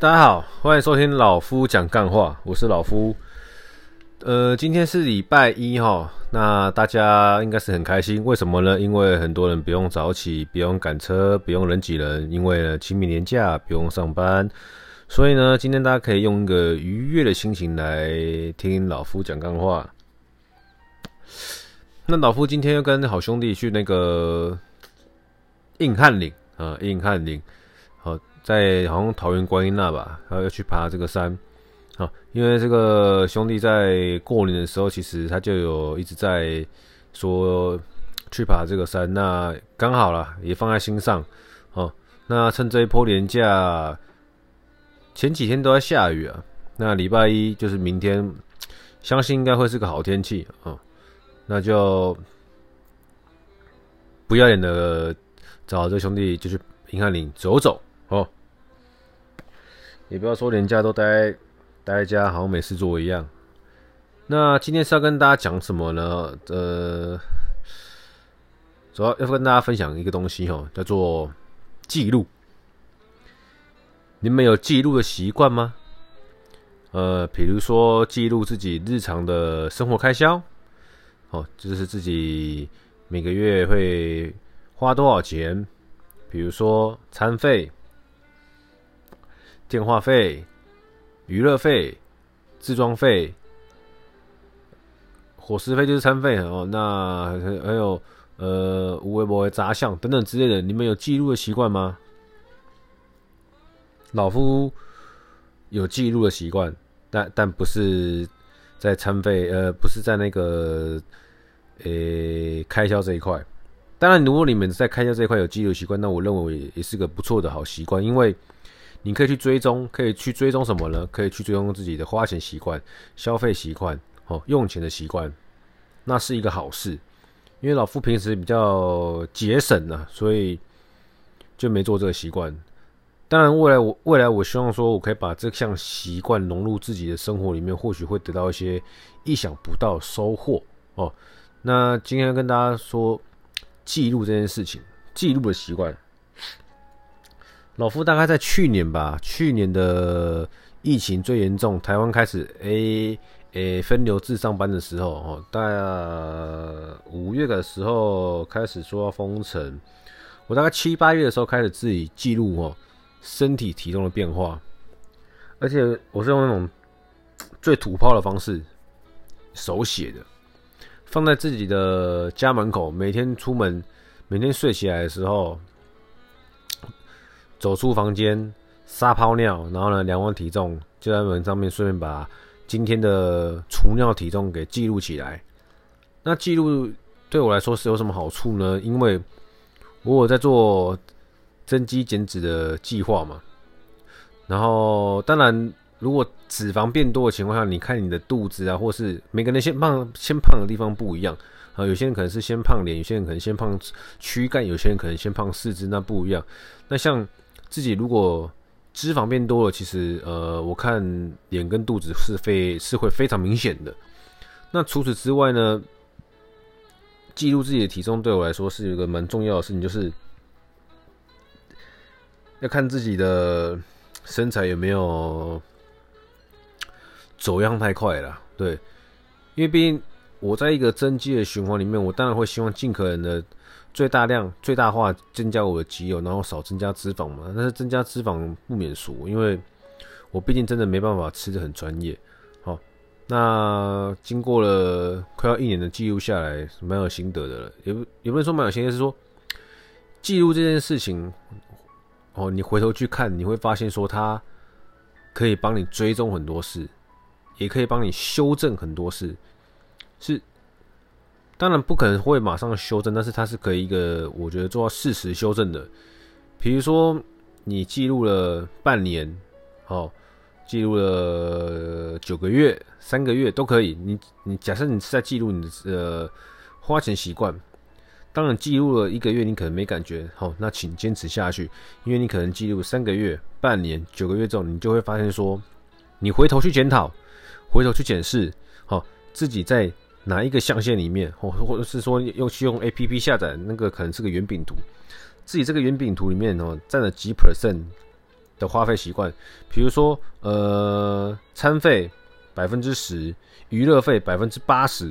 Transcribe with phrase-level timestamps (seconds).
[0.00, 3.12] 大家好，欢迎收听老夫讲干话，我是老夫。
[4.20, 8.78] 呃，今天是礼拜一哈，那大家应该是很开心，为什么呢？
[8.78, 14.48] 因为很多人不用早起，不用赶车，不用人挤人，因为清明连假不用上班，
[15.08, 18.08] 所以呢，今天大家可以用一个愉悦的心情来
[18.56, 19.92] 听老夫讲干话。
[22.06, 24.56] 那老夫今天又跟好兄弟去那个
[25.78, 27.42] 硬汉岭啊，硬汉岭。
[28.48, 31.38] 在好像桃园观音那吧，然后要去爬这个山，
[31.98, 36.66] 啊，因为这个兄弟在过年的时候，其实他就有一直在
[37.12, 37.78] 说
[38.30, 41.22] 去爬这个山，那刚好了，也放在心上，
[41.74, 41.92] 哦，
[42.26, 43.98] 那趁这一波年假，
[45.14, 46.42] 前几天都在下雨啊，
[46.78, 48.32] 那礼拜一就是明天，
[49.02, 50.48] 相信应该会是个好天气。
[50.64, 50.74] 啊，
[51.44, 52.16] 那就
[54.26, 55.14] 不要脸的
[55.66, 56.58] 找这兄弟就去
[56.92, 57.78] 银汉岭走走。
[58.08, 58.26] 哦。
[60.08, 61.30] 也不要说连假都待
[61.84, 63.28] 待在家，好像没事做一样。
[64.26, 66.38] 那今天是要跟大家讲什么呢？
[66.48, 67.18] 呃，
[68.92, 71.30] 主要要跟大家分享一个东西哦，叫做
[71.86, 72.26] 记录。
[74.20, 75.74] 你们有记录的习惯吗？
[76.90, 80.40] 呃，比如说记录自己日常的生活开销，
[81.30, 82.68] 哦，就是自己
[83.08, 84.34] 每个月会
[84.74, 85.66] 花多少钱，
[86.30, 87.70] 比如说餐费。
[89.68, 90.42] 电话费、
[91.26, 91.94] 娱乐费、
[92.58, 93.34] 置装费、
[95.36, 96.66] 伙食费就是餐费哦。
[96.72, 98.00] 那还有
[98.38, 101.98] 呃，无微博的杂项等等之类的，你们有记录的习惯吗？
[104.12, 104.72] 老夫
[105.68, 106.74] 有记录的习惯，
[107.10, 108.26] 但但不是
[108.78, 110.98] 在餐费，呃，不是在那个
[111.84, 111.90] 呃
[112.70, 113.44] 开销这一块。
[113.98, 118.34] 当然，如果你们在开销这一块有记录习惯，那我认为也是个不错的好习惯，因为。
[119.02, 121.06] 你可以去追踪，可以去追踪什么呢？
[121.12, 122.80] 可以去追踪自己的花钱习惯、
[123.16, 125.32] 消费习惯、哦，用钱的习惯，
[126.04, 126.98] 那是一个好事。
[127.60, 130.58] 因为老夫平时比较节省呢，所以
[131.56, 132.56] 就没做这个习惯。
[133.28, 138.82] 当然，未来我未来我希望说，我可以把这项习惯融入自己的生活里面，或许会得到一些
[139.24, 140.62] 意想不到收获
[140.94, 141.12] 哦。
[141.62, 143.20] 那今天跟大家说
[143.84, 144.80] 记录这件事情，
[145.14, 145.96] 记录的习惯。
[147.78, 150.48] 老夫大概在去年吧，去年的
[150.82, 153.16] 疫情最严重，台湾开始诶
[153.52, 155.76] 诶分流制上班的时候，哦，大概
[157.12, 159.80] 五月的时候开始说要封城，
[160.48, 162.76] 我大概七八月的时候开始自己记录哦
[163.22, 164.60] 身体体重的变化，
[165.60, 166.68] 而且我是用那种
[167.62, 168.60] 最土炮的方式，
[169.54, 170.18] 手写的，
[171.04, 173.80] 放在自己的家门口，每天出门，
[174.26, 175.56] 每天睡起来的时候。
[177.58, 178.54] 走出房间
[178.86, 182.28] 撒泡尿，然后呢量完体重，就在门上面顺便把
[182.66, 185.42] 今天的除尿体重给记录起来。
[186.22, 186.90] 那记录
[187.30, 188.80] 对我来说是有什么好处呢？
[188.82, 189.20] 因为
[190.02, 190.98] 我有在做
[191.66, 193.40] 增肌减脂的计划嘛。
[194.46, 201.36] 然后当然，如果脂肪变多的情况下，你看你的肚子啊，或是每个人先胖先胖的地方不一样
[201.74, 201.86] 啊。
[201.86, 203.78] 有些人可能是先胖脸，有些人可能先胖
[204.18, 206.42] 躯干，有些人可能先胖四肢，那不一样。
[206.88, 207.26] 那像
[207.70, 208.50] 自己如果
[208.94, 213.94] 脂肪变多了，其实呃，我看脸跟肚子是非是会非常明显的。
[214.70, 215.80] 那除此之外呢，
[217.34, 220.12] 记录自己的体重对我来说是有一个蛮重要的事情，就是
[222.60, 223.78] 要看自己的
[224.24, 225.60] 身材有没有
[227.38, 228.40] 走样太快了。
[228.56, 228.72] 对，
[229.54, 230.02] 因为毕竟
[230.40, 233.44] 我在一个增肌的循环里面，我当然会希望尽可能的。
[233.94, 237.52] 最大量、最大化增加我的肌肉，然后少增加脂肪嘛。
[237.54, 239.58] 但是增加脂肪不免俗，因为
[240.30, 242.16] 我毕竟真的没办法吃的很专业。
[242.62, 242.78] 好，
[243.26, 247.72] 那经过了快要一年的记录下来，蛮有心得的了。
[247.82, 249.12] 也不也不能说蛮有心得，是说
[250.22, 251.32] 记录这件事情，
[252.34, 254.40] 哦，你回头去看，你会发现说它
[255.32, 256.88] 可以帮你追踪很多事，
[257.56, 259.34] 也可以帮你修正很多事，
[260.20, 260.40] 是。
[261.58, 265.84] 当然不可能会马上修正，但是它是可以一个我觉得做到适时修正的。
[266.56, 267.20] 比如说
[267.64, 269.36] 你记录了半年，
[269.88, 270.08] 哦，
[270.68, 273.98] 记录了九个月、三个月都可以。
[274.00, 276.30] 你你假设你是在记录你的呃
[276.80, 277.52] 花钱习惯，
[278.32, 281.68] 当然记录了一个月你可能没感觉，好，那请坚持下去，
[282.04, 285.60] 因为你可能记录三个月、半年、九个月之后，你就会发现说，
[286.20, 287.12] 你回头去检讨，
[287.68, 288.54] 回头去检视，
[288.86, 289.92] 好，自己在。
[290.28, 294.74] 哪一个象限里面，或或者是说用用 A P P 下载那个可能是个圆饼图，
[295.46, 297.80] 自己这个圆饼图里面哦占了几 percent
[298.58, 299.32] 的花费习惯，
[299.72, 302.10] 比如说呃，餐费
[302.54, 303.34] 百分之十，
[303.70, 305.10] 娱乐费百分之八十，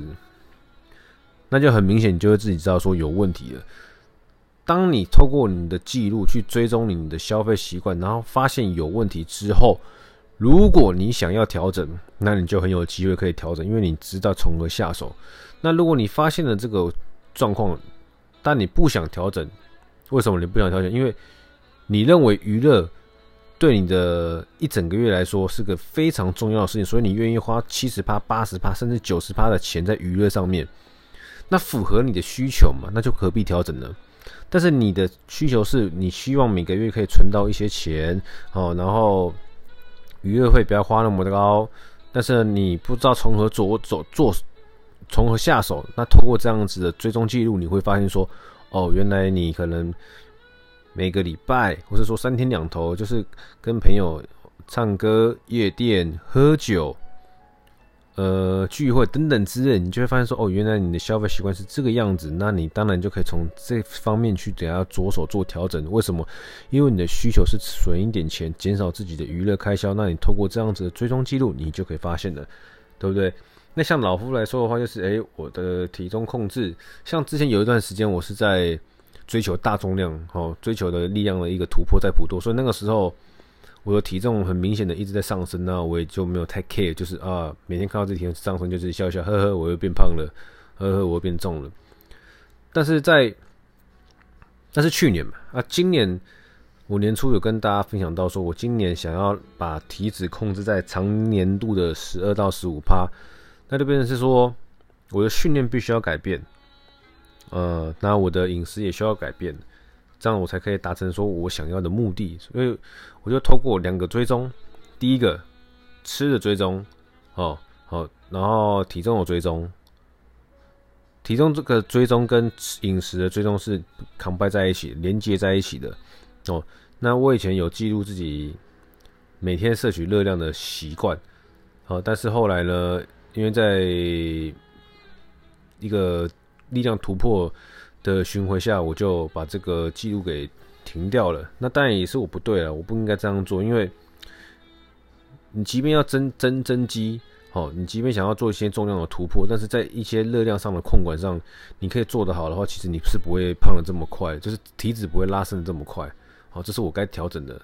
[1.48, 3.62] 那就很明显，你就会自己知道说有问题了。
[4.64, 9.80] 当你透过你的记录去追踪你的消费习惯，然后发现有问题之后，
[10.38, 11.86] 如果你想要调整，
[12.16, 15.14] 那你就很有机会可以调整，因为你知道从何下手。
[15.60, 16.90] 那如果你发现了这个
[17.34, 17.76] 状况，
[18.40, 19.44] 但你不想调整，
[20.10, 20.88] 为什么你不想调整？
[20.92, 21.12] 因为
[21.88, 22.88] 你认为娱乐
[23.58, 30.64] 对你的一整个月来说是个非常重要的事情，所以你愿意花七十趴、八十趴，甚至九十趴的钱在娱乐上面，
[31.48, 32.88] 那符合你的需求嘛？
[32.94, 33.92] 那就何必调整呢？
[34.48, 39.34] 但是你的需求是你希望每个月可以存到一些钱，哦，然后。
[40.22, 41.68] 娱乐费不要花那么高，
[42.12, 44.34] 但是你不知道从何着走做，
[45.08, 45.84] 从何下手。
[45.96, 48.28] 那透过这样子的追踪记录，你会发现说，
[48.70, 49.92] 哦，原来你可能
[50.92, 53.24] 每个礼拜，或者说三天两头，就是
[53.60, 54.22] 跟朋友
[54.66, 56.96] 唱歌、夜店、喝酒。
[58.18, 65.88] 呃，聚会等等之类，你就会发现说，哦，原来你的消费习惯是这个样子，那你当然就可以从这方面去等下着手做调整。
[65.92, 66.26] 为什么？
[66.70, 69.94] 因为你的需求是存一点钱，减少自己的娱乐开销。
[69.94, 72.44] 那你透过这样子的追踪记录，你就可以发现了，
[72.98, 73.32] 对不对？
[73.72, 76.74] 那像老夫来说的话，就是，诶，我的体重控制，
[77.04, 78.76] 像之前有一段时间，我是在
[79.28, 83.14] 追求大重量，哦，追求的力量的一个突破在普陀，所以那个时候。
[83.84, 90.30] 我的体重很明显的一直在上升，那我也就没有太 care，就是啊，每天看到这体重上升，就是笑笑呵呵，我又变胖了，
[90.76, 91.70] 呵呵，我又变重了。
[92.72, 93.34] 但是在，
[94.72, 96.20] 但是去年嘛，啊，今年
[96.86, 103.08] 我年初有跟大家分享到，说我今年想要把体脂控制在长年度的十二到十五趴，
[103.68, 104.54] 那就变成是说
[105.12, 106.42] 我的训练必须要改变，
[107.48, 109.56] 呃，那我的饮食也需要改变。
[110.20, 112.76] 这样我才可以达成说我想要的目的，所以
[113.22, 114.50] 我就透过两个追踪，
[114.98, 115.40] 第一个
[116.02, 116.84] 吃的追踪，
[117.34, 117.56] 哦
[117.86, 119.70] 好，然后体重的追踪，
[121.22, 122.50] 体重这个追踪跟
[122.80, 123.80] 饮食的追踪是
[124.16, 125.96] 扛掰在一起，连接在一起的
[126.48, 126.64] 哦。
[126.98, 128.56] 那我以前有记录自己
[129.38, 131.16] 每天摄取热量的习惯，
[131.84, 133.00] 好，但是后来呢，
[133.34, 133.80] 因为在
[135.78, 136.28] 一个
[136.70, 137.52] 力量突破。
[138.08, 140.48] 的巡回下，我就把这个记录给
[140.84, 141.46] 停掉了。
[141.58, 143.62] 那当然也是我不对了，我不应该这样做。
[143.62, 143.90] 因为
[145.52, 147.20] 你即便要增增增肌，
[147.50, 151.38] 好，你即便想要做一些重量的突破，但是在一些热量上的控管上，
[151.78, 156.10] 你可以做得好的话，其实你是不会胖得这么快，就是体脂不会拉升得这么快。
[156.50, 157.60] 好，这是我该调整的。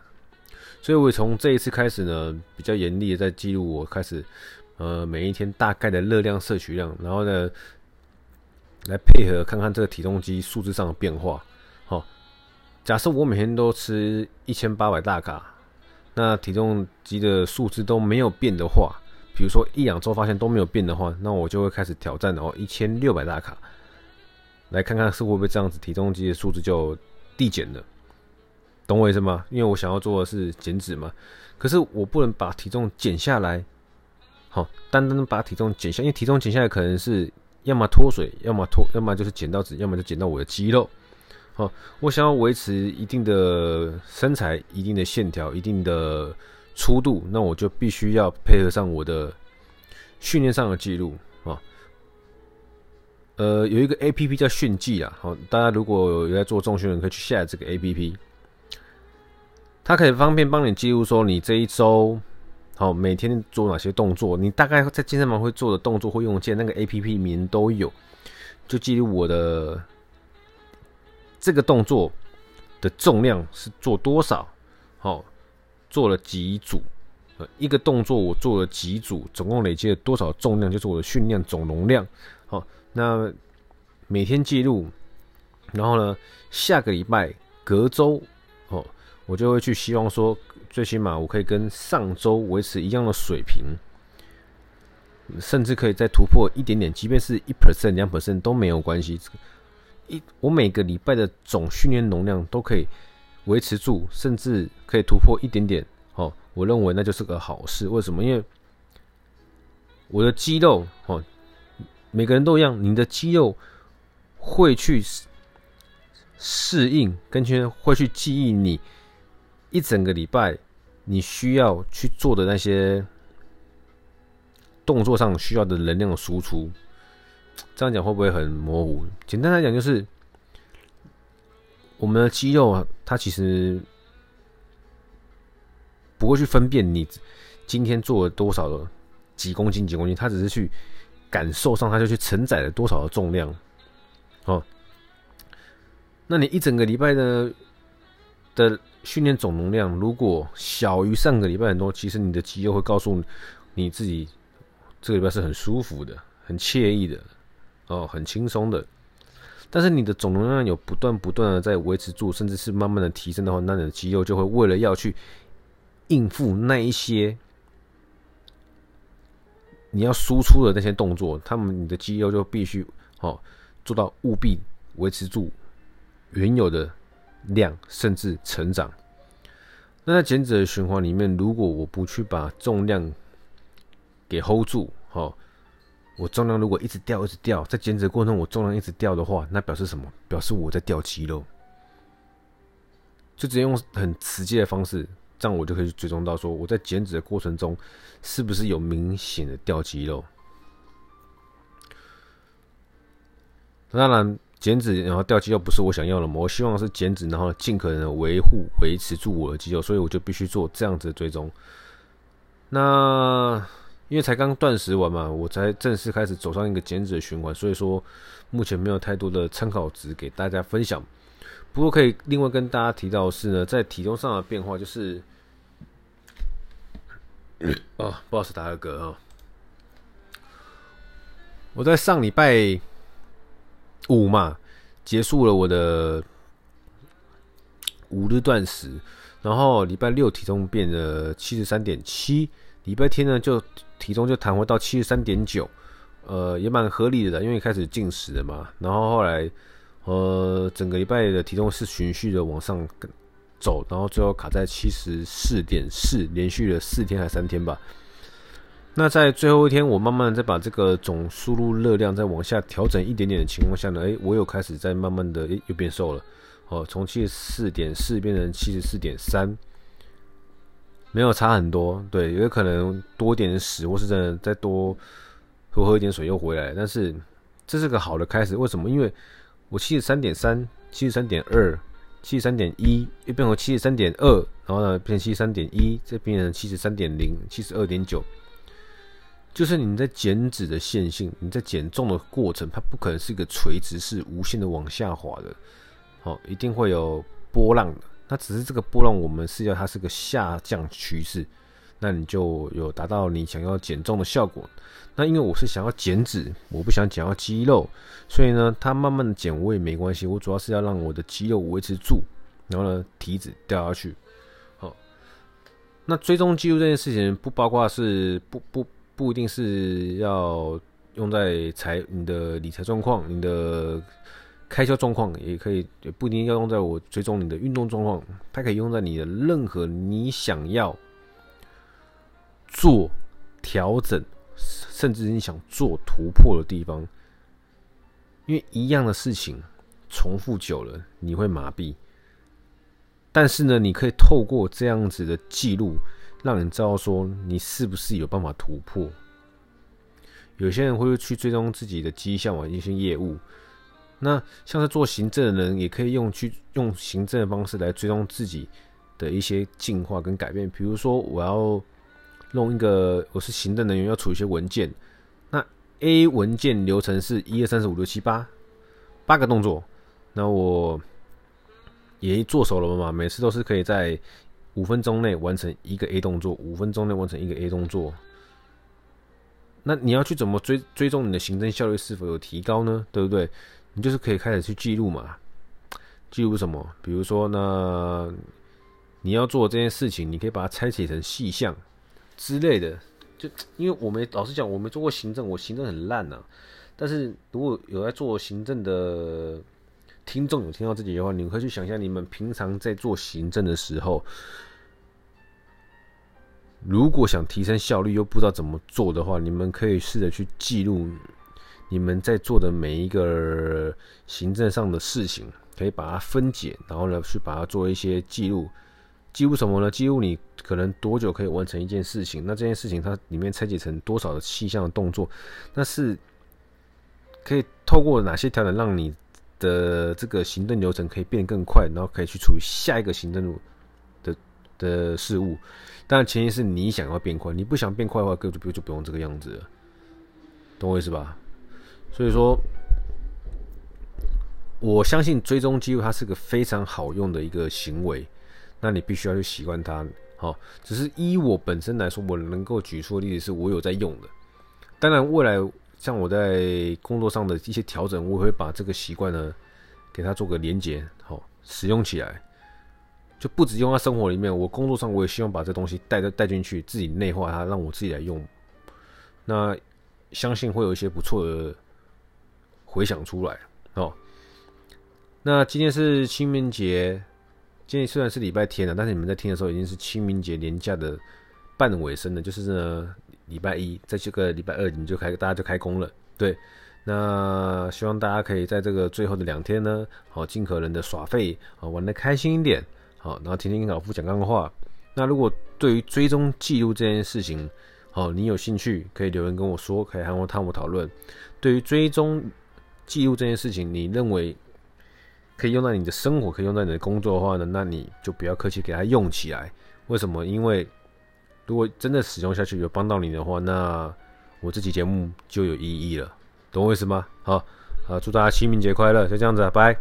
[0.82, 4.22] 所以我从这一次开始呢，比较严厉的在记录我开始，
[4.76, 7.50] 呃，每一天大概的热量摄取量，然后呢。
[8.86, 11.42] 来配合看看这个体重机数字上的变化。
[11.86, 12.04] 好，
[12.84, 15.42] 假设我每天都吃一千八百大卡，
[16.14, 18.94] 那体重机的数字都没有变的话，
[19.34, 23.56] 比如说一两周发现都没有变的话，那我就会开始挑战哦一千六百大卡，
[24.68, 26.96] 来看看是会不会这样子体重机的数字就
[27.38, 27.82] 递减了。
[28.86, 29.46] 懂我意思吗？
[29.48, 31.10] 因为我想要做的是减脂嘛，
[31.56, 33.64] 可是我不能把体重减下来。
[34.50, 37.32] 好，单单把体重减下，因为体重减下来可能是。
[37.64, 40.88] 要么脱水，要么脱，要么就是减到脂，要么就减到我的肌肉。
[41.54, 41.70] 好，
[42.00, 46.34] 我想要维持一定的身材、一定的线条、一定的
[46.74, 49.32] 粗度，那我就必须要配合上我的
[50.20, 51.60] 训练上的记录啊。
[53.36, 58.14] 呃，有一个 APP 叫训记啊，好，大家如果有在做重训的，可以去下载这个 APP，
[59.82, 62.20] 它可以方便帮你记录说你这一周。
[62.76, 64.36] 好，每天做哪些动作？
[64.36, 67.92] 你大概在健身房会做的动作或用键，那个 A P P 名都有，
[68.66, 69.80] 就记录我的
[71.38, 72.10] 这个动作
[72.80, 74.48] 的重量是做多少？
[74.98, 75.24] 好，
[75.88, 76.82] 做了几组？
[77.38, 79.24] 呃一个动作我做了几组？
[79.32, 80.70] 总共累积了多少重量？
[80.70, 82.04] 就是我的训练总容量。
[82.46, 83.32] 好，那
[84.08, 84.88] 每天记录，
[85.72, 86.16] 然后呢，
[86.50, 88.20] 下个礼拜隔周，
[88.68, 88.84] 哦，
[89.26, 90.36] 我就会去希望说。
[90.74, 93.64] 最起码我可以跟上周维持一样的水平，
[95.38, 99.20] 甚至可以再突破一点点，即便是一 percent、两 percent 都没有关系。
[100.08, 102.88] 一我每个礼拜的总训练容量都可以
[103.44, 105.86] 维持住，甚至可以突破一点点。
[106.16, 107.86] 哦，我认为那就是个好事。
[107.86, 108.24] 为什么？
[108.24, 108.42] 因为
[110.08, 111.22] 我的肌肉哦，
[112.10, 113.56] 每个人都一样，你的肌肉
[114.38, 115.00] 会去
[116.36, 118.80] 适应，跟去会去记忆你
[119.70, 120.58] 一整个礼拜。
[121.04, 123.04] 你需要去做的那些
[124.86, 126.70] 动作上需要的能量输出，
[127.76, 129.04] 这样讲会不会很模糊？
[129.26, 130.06] 简单来讲，就是
[131.98, 133.80] 我们的肌肉啊，它其实
[136.18, 137.06] 不会去分辨你
[137.66, 138.86] 今天做了多少的
[139.36, 140.70] 几公斤几公斤，他只是去
[141.30, 143.54] 感受上，他就去承载了多少的重量。
[144.44, 144.62] 哦，
[146.26, 147.50] 那你一整个礼拜呢
[148.54, 153.22] 的训练总容量，如果小于上个礼拜很多，其实你的肌肉会告诉
[153.74, 154.28] 你自己，
[155.00, 157.20] 这个礼拜是很舒服的、很惬意的，
[157.88, 158.84] 哦，很轻松的。
[159.70, 165.14] 但是你的总容量有不断不断的在维持住，甚至是慢慢的提升的话，那你的肌肉就会为了要去
[166.08, 167.36] 应付那一些
[169.90, 172.86] 你要输出的那些动作，他们你的肌肉就必须
[173.20, 173.38] 哦
[173.84, 174.58] 做到务必
[174.96, 175.50] 维持住
[176.30, 176.90] 原有的
[177.48, 178.92] 量，甚至成长。
[180.04, 183.12] 那在减脂的循环里面，如果我不去把重量
[184.28, 185.34] 给 hold 住，哦。
[186.16, 190.04] 我重量如果一直掉，一直掉，在减脂过程中我重量一直掉的话，那表示什么？
[190.28, 191.42] 表示我在掉肌肉。
[193.34, 195.04] 就直接用很直接的方式，
[195.40, 197.76] 这样我就可以追踪到说我在减脂的过程中
[198.22, 200.24] 是不是有明显的掉肌肉。
[203.90, 211.50] 当然，减脂然后掉肌肉不是我想要的嘛，我希望是减脂，然后尽可能的维护、维持住我的肌肉，所以我就必须做这样子的追踪。
[212.70, 213.62] 那。
[214.08, 218.00] 因为才刚断食完嘛，我才正式开始走上一个减脂的循环，所以说
[218.50, 221.02] 目前没有太多的参考值给大家分享。
[221.72, 225.22] 不过可以另外跟大家提到的是呢，在体重上的变化就是，
[227.96, 229.18] 哦，不好意思打个嗝啊。
[231.72, 232.78] 我在上礼拜
[234.08, 234.56] 五嘛，
[235.04, 236.22] 结束了我的
[238.10, 238.90] 五日断食，
[239.42, 242.48] 然后礼拜六体重变了七十三点七。
[242.84, 243.62] 礼拜天呢，就
[243.98, 245.68] 体重就弹回到七十三点九，
[246.26, 248.68] 呃，也蛮合理的，因为开始进食了嘛。
[248.78, 249.50] 然后后来，
[250.04, 252.86] 呃，整个礼拜的体重是循序的往上
[253.58, 257.80] 走，然后最后卡在七十四点四，连续了四天还三天吧。
[258.94, 266.24] 那在最后一天，我慢慢的再把这个总输入热量再往下调整一点点的情况下呢，诶，我又开始在慢慢的诶又变瘦了，
[266.68, 269.56] 哦，从七十四点四变成七十四点三。
[271.10, 274.96] 没有差很多，对，有可能多点屎，或是真的再多
[275.72, 276.72] 多喝一点水又回来。
[276.74, 277.14] 但是
[277.66, 278.90] 这是个好的开始，为什么？
[278.90, 279.12] 因为
[279.68, 281.78] 我七十三点三、七十三点二、
[282.22, 284.36] 七十三点一，又变成七十三点二，
[284.66, 288.22] 然后呢变七十三点一，再变成七十三点零、七十二点九。
[289.54, 295.54] 就是你在减脂的线性，你在减重的过程，它不可能是一个垂直式、无限的往下滑的，
[296.22, 298.00] 好，一定会有波浪的。
[298.26, 301.46] 那只是这个波浪，我们是要它是个下降趋势，
[302.00, 304.68] 那你就有达到你想要减重的效果。
[305.14, 307.88] 那因为我是想要减脂，我不想减到肌肉，
[308.28, 310.26] 所以呢，它慢慢的减我也没关系。
[310.26, 312.20] 我主要是要让我的肌肉维持住，
[312.66, 314.16] 然后呢，体脂掉下去。
[314.78, 314.96] 好，
[316.06, 318.84] 那追踪肌肉这件事情，不包括是不不
[319.16, 320.80] 不一定是要
[321.14, 324.02] 用在财你的理财状况，你的。
[324.66, 328.20] 开销状况也可以，也不一定要用在我追踪你的运动状况，
[328.52, 330.96] 它可以用在你的任何你想要
[332.66, 333.08] 做
[333.62, 334.24] 调整，
[334.56, 337.06] 甚至你想做突破的地方。
[338.46, 339.62] 因为一样的事情
[340.08, 341.94] 重复久了，你会麻痹。
[343.30, 345.98] 但是呢，你可以透过这样子的记录，
[346.44, 349.10] 让你知道说你是不是有办法突破。
[350.58, 353.36] 有些人会去追踪自己的绩效啊，一些业务。
[354.20, 358.68] 那像是做行政的人，也可以用去用行政的方式来追踪自己
[359.18, 360.70] 的一些进化跟改变。
[360.70, 361.82] 比如说，我要
[362.52, 364.88] 弄一个，我是行政人员，要处理一些文件。
[365.50, 365.66] 那
[365.98, 368.46] A 文件流程是一二三四五六七八
[369.26, 369.82] 八个动作，
[370.32, 371.00] 那我
[372.20, 374.18] 也做熟了嘛，每次都是可以在
[374.74, 378.12] 五分钟内完成一个 A 动作，五分钟内完成一个 A 动作。
[379.82, 383.06] 那你要去怎么追追踪你的行政效率是否有提高呢？
[383.12, 383.48] 对不对？
[383.92, 385.36] 你就是可以开始去记录嘛，
[386.30, 386.84] 记录什么？
[387.02, 388.34] 比如说呢，
[389.20, 391.76] 你要做这件事情，你可以把它拆解成细项
[392.36, 392.98] 之类的。
[393.36, 396.42] 就因为我们老实讲，我没做过行政，我行政很烂呐。
[396.96, 399.60] 但是如果有在做行政的
[400.24, 404.24] 听众有听到这集的话，你们可以去想象，你们平常在做行政的时候，
[406.86, 411.08] 如果想提升效率又不知道怎么做的话，你们可以试着去记录。
[411.90, 413.94] 你们在做的每一个
[414.26, 415.46] 行政上的事情，
[415.78, 418.68] 可以把它分解，然后呢，去把它做一些记录。
[419.32, 419.90] 记录什么呢？
[419.90, 422.44] 记录你可能多久可以完成一件事情？
[422.46, 425.28] 那这件事情它里面拆解成多少的细项的动作？
[425.74, 426.18] 那是
[427.44, 429.14] 可以透过哪些调整，让你
[429.64, 433.58] 的这个行政流程可以变更快，然后可以去处理下一个行政
[434.22, 434.36] 的
[434.76, 435.56] 的事物。
[436.06, 439.68] 但前提是你想要变快，你不想变快的话，就不就不用这个样子了，
[440.78, 441.34] 懂我意思吧？
[442.12, 442.58] 所以说，
[444.80, 448.26] 我相信追踪记录它是个非常好用的一个行为，
[448.80, 450.04] 那你必须要去习惯它。
[450.36, 454.28] 好，只是依我本身来说，我能够举出的例子是我有在用的。
[454.98, 455.56] 当然，未来
[456.04, 459.54] 像我在工作上的一些调整，我也会把这个习惯呢，
[460.12, 462.42] 给它做个连接，好使用起来。
[463.40, 468.46] 就不止用在生活里面，我工作上我也希望把这东西带带进去，自己内化它，让我自己来用。
[469.46, 469.74] 那
[470.32, 471.74] 相信会有一些不错的
[472.84, 473.58] 回想出来
[473.94, 474.12] 哦。
[475.42, 477.14] 那今天是清明节，
[477.86, 481.18] 今天虽然是礼拜天了，但是你们在听的时候已经是清明节连假的
[481.78, 483.14] 半尾声了，就是呢
[483.46, 486.10] 礼拜一，在这个礼拜二你就开，大家就开工了。
[486.36, 486.56] 对，
[487.04, 492.84] 那希望大家可以在这个最后的两天呢，好尽可能的耍废，好玩得开心一点。
[493.18, 494.72] 好，然后听听老夫讲干话。
[495.14, 497.68] 那如果对于追踪记录这件事情，
[498.10, 501.08] 好，你有兴趣可以留言跟我说，可以和我和我讨论。
[501.60, 502.42] 对于追踪
[503.06, 504.56] 记录这件事情，你认为
[505.56, 509.70] 可以用在你的生活，可以用在你的工作的话呢，那你就不要客气，给它用起来。
[510.08, 510.44] 为什么？
[510.44, 510.86] 因为
[511.66, 514.12] 如果真的使用下去有帮到你的话，那
[514.60, 516.30] 我这期节目就有意义了，
[516.72, 517.26] 懂我意思吗？
[517.42, 517.56] 好，
[518.08, 519.96] 啊，祝大家清明节快乐，就这样子，拜。